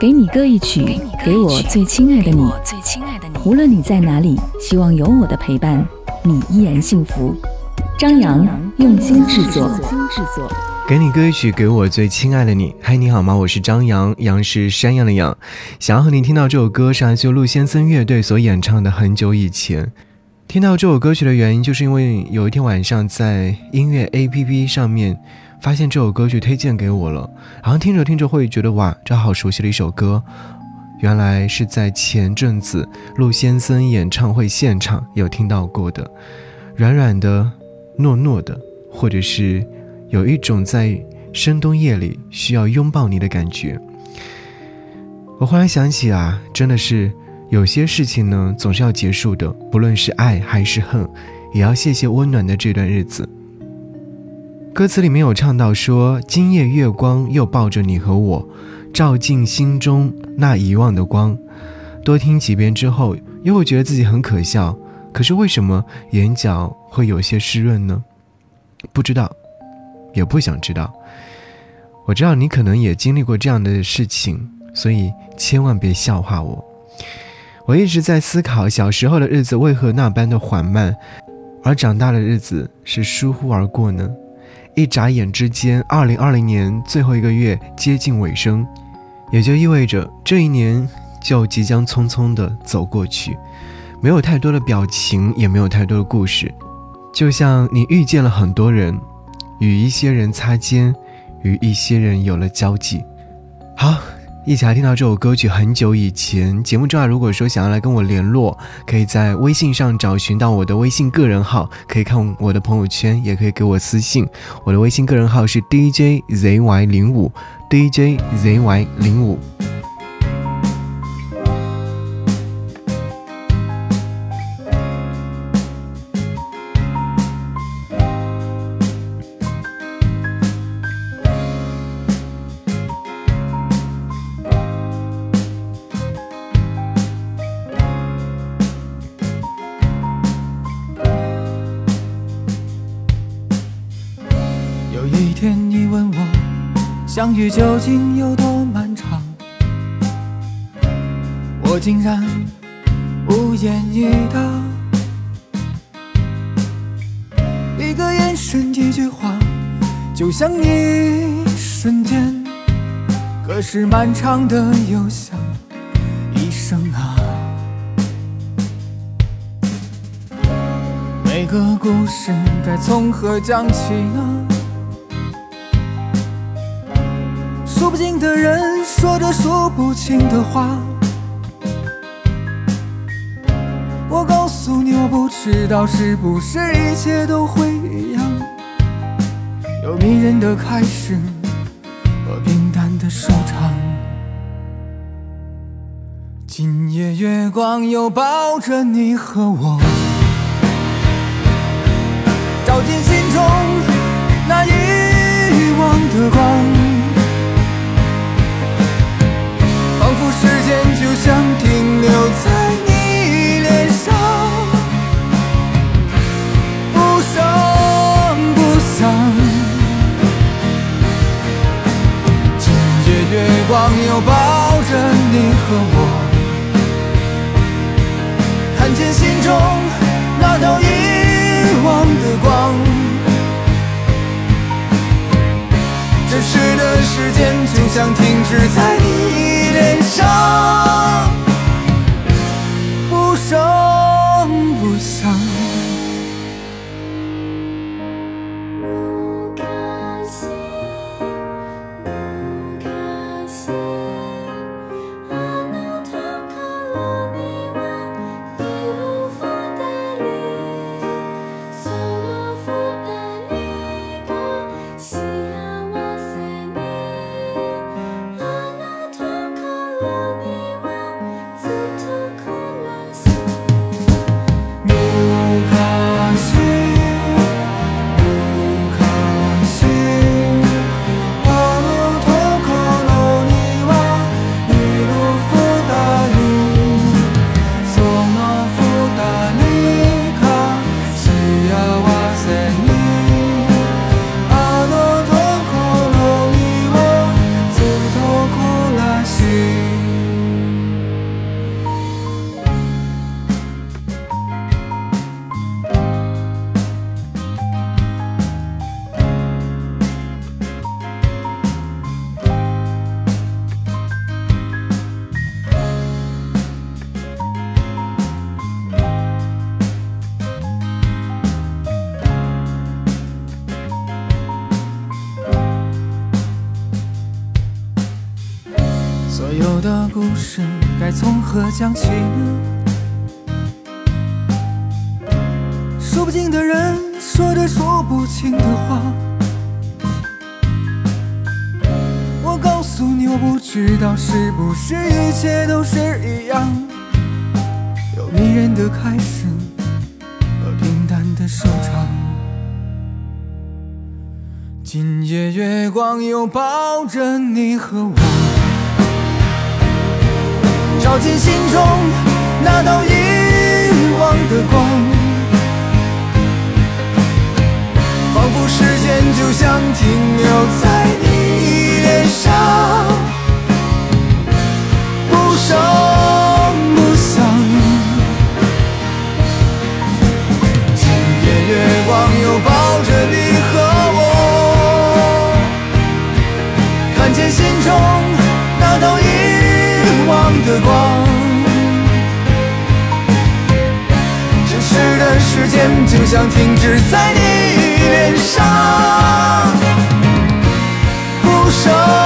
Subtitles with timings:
[0.00, 2.42] 给你歌一曲，给我最亲爱的你。
[3.44, 5.86] 无论你在哪里，希望有我的陪伴，
[6.22, 7.36] 你依然幸福。
[7.98, 9.70] 张扬用心制作。
[10.88, 12.74] 给你歌一曲，给我最亲爱的你。
[12.80, 13.36] 嗨，你好吗？
[13.36, 15.36] 我是张扬，杨是山羊的羊。
[15.78, 18.90] 想要和你听到这首歌，是来自陆先森乐队所演唱的。
[18.90, 19.92] 很久以前，
[20.48, 25.18] 听到这首歌曲的原因，就是因为有一天晚上在音乐 APP 上面。
[25.60, 27.28] 发现这首歌曲推荐给我了，
[27.62, 30.22] 然后听着听着会觉得哇，这好熟悉的一首歌，
[31.00, 36.10] 原来是在前阵子陆先森演唱会现场有听到过的，
[36.74, 37.50] 软软的、
[37.98, 38.58] 糯糯的，
[38.90, 39.66] 或者是
[40.08, 40.98] 有一种在
[41.32, 43.78] 深冬夜里需要拥抱你的感觉。
[45.38, 47.12] 我忽然想起啊，真的是
[47.50, 51.08] 有些事情呢，总是要结束的，不论是爱还是恨，
[51.52, 53.28] 也要谢谢温暖的这段日子。
[54.72, 58.48] 歌词里面有唱到说：“今夜月光又抱着你和我，
[58.94, 61.36] 照进心中那遗忘的光。”
[62.04, 64.76] 多听几遍之后，又会觉得自己很可笑。
[65.12, 68.02] 可是为什么眼角会有些湿润呢？
[68.92, 69.30] 不知道，
[70.14, 70.90] 也不想知道。
[72.06, 76.64] 我知道你可能也经历过这样的事情，所以千万别笑话我。
[77.66, 80.96] 我一直在思考，小时候的日子为何那般的缓慢，
[81.64, 84.08] 而长大的日子是疏忽而过呢？
[84.80, 88.66] 一眨眼之间，二零二零年最后一个月接近尾声，
[89.30, 90.88] 也就意味着这一年
[91.22, 93.36] 就即将匆匆的走过去，
[94.00, 96.52] 没有太多的表情，也没有太多的故事，
[97.12, 98.98] 就像你遇见了很多人，
[99.58, 100.94] 与一些人擦肩，
[101.42, 103.04] 与一些人有了交集。
[103.76, 103.94] 好。
[104.46, 106.64] 一起来听到这首歌曲，很久以前。
[106.64, 114.26] 节目之外，如果说想要来跟我联络，可以在微信上找寻到我的微信个人号，可以看我的朋友圈，也可以给我私信。
[114.64, 117.30] 我的微信个人号是 DJZY 零五
[117.68, 119.38] ，DJZY 零五。
[147.20, 149.22] 相遇究竟有多漫长，
[151.60, 152.18] 我竟然
[153.28, 154.40] 无言以答。
[157.78, 159.38] 一个眼神，一句话，
[160.14, 162.42] 就像一瞬间，
[163.46, 165.38] 可是漫长的又像
[166.34, 167.16] 一生啊。
[171.22, 172.32] 每个故事
[172.64, 174.46] 该从何讲起呢？
[177.80, 180.76] 数不尽的人说着数不清的话，
[184.06, 188.22] 我告诉你，我不知道是不是一切都会一样，
[189.82, 191.18] 有迷人的开始
[192.28, 193.72] 和平淡的收场。
[196.46, 199.80] 今夜月光又抱着你和我，
[202.66, 203.42] 照进心中
[204.46, 204.70] 那遗
[205.78, 206.79] 忘的光。
[211.00, 211.79] 就像停
[245.00, 245.39] 所
[331.12, 332.60] 从何讲起呢？
[335.98, 339.00] 说不尽的人说着说不清的话。
[342.42, 346.68] 我告诉你，我不知道是不是一切都是一样，
[348.16, 349.46] 有迷人的开始
[350.62, 352.06] 和平淡的收场。
[354.82, 358.14] 今夜月光又抱着你和我，
[361.10, 361.82] 照进心中
[362.62, 363.10] 那道遗
[364.16, 364.86] 忘的光。
[368.32, 370.46] 仿佛时间就像停留
[370.80, 371.29] 在
[401.70, 402.19] 手。